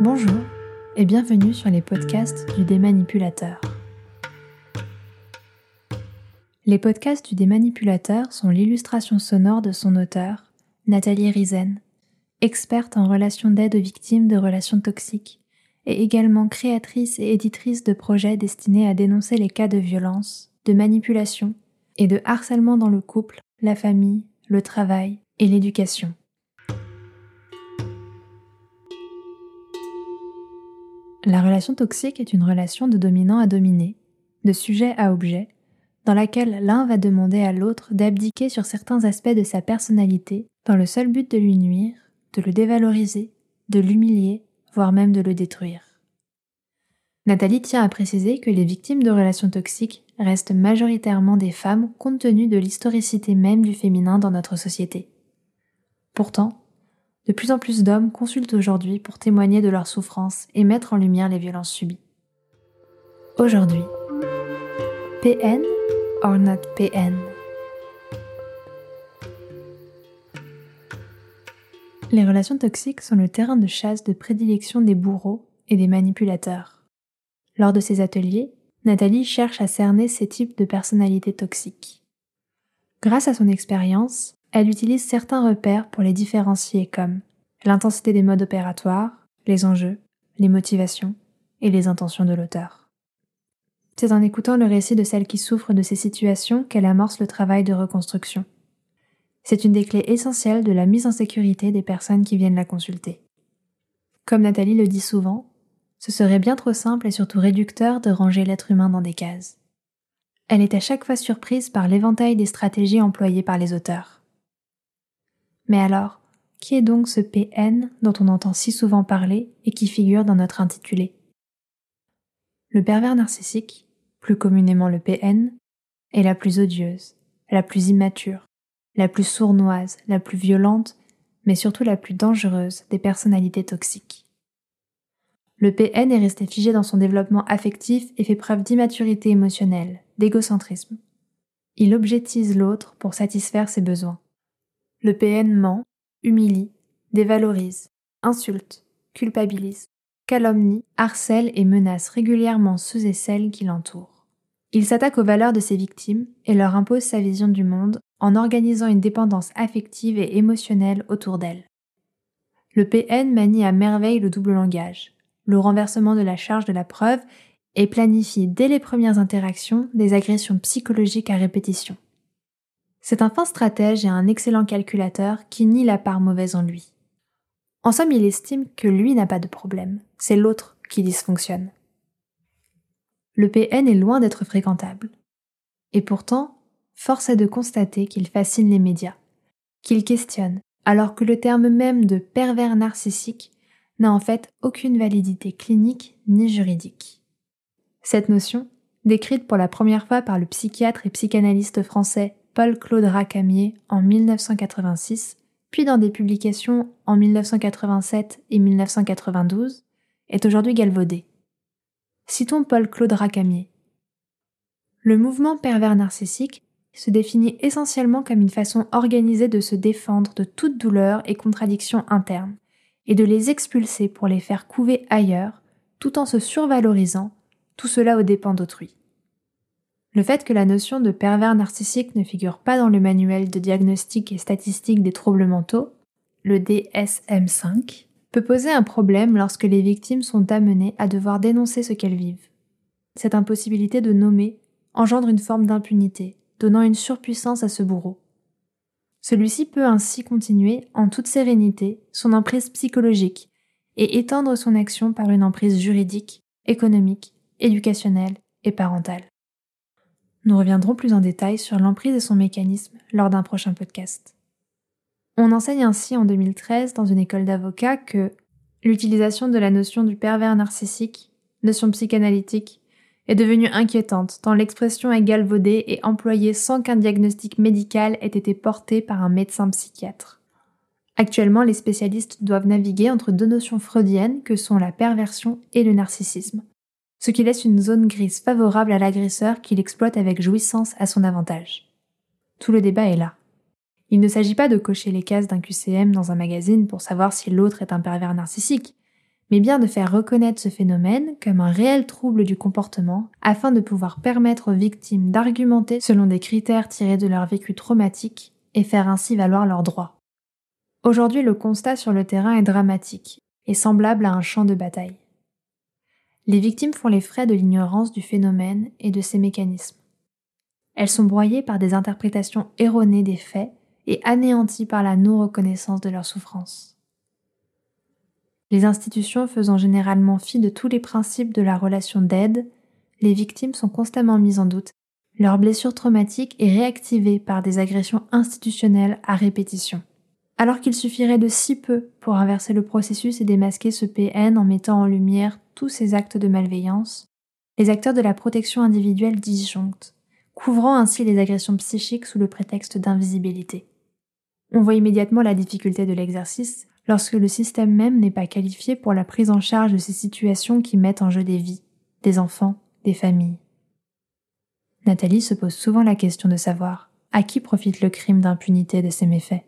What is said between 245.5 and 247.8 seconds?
d'impunité, donnant une surpuissance à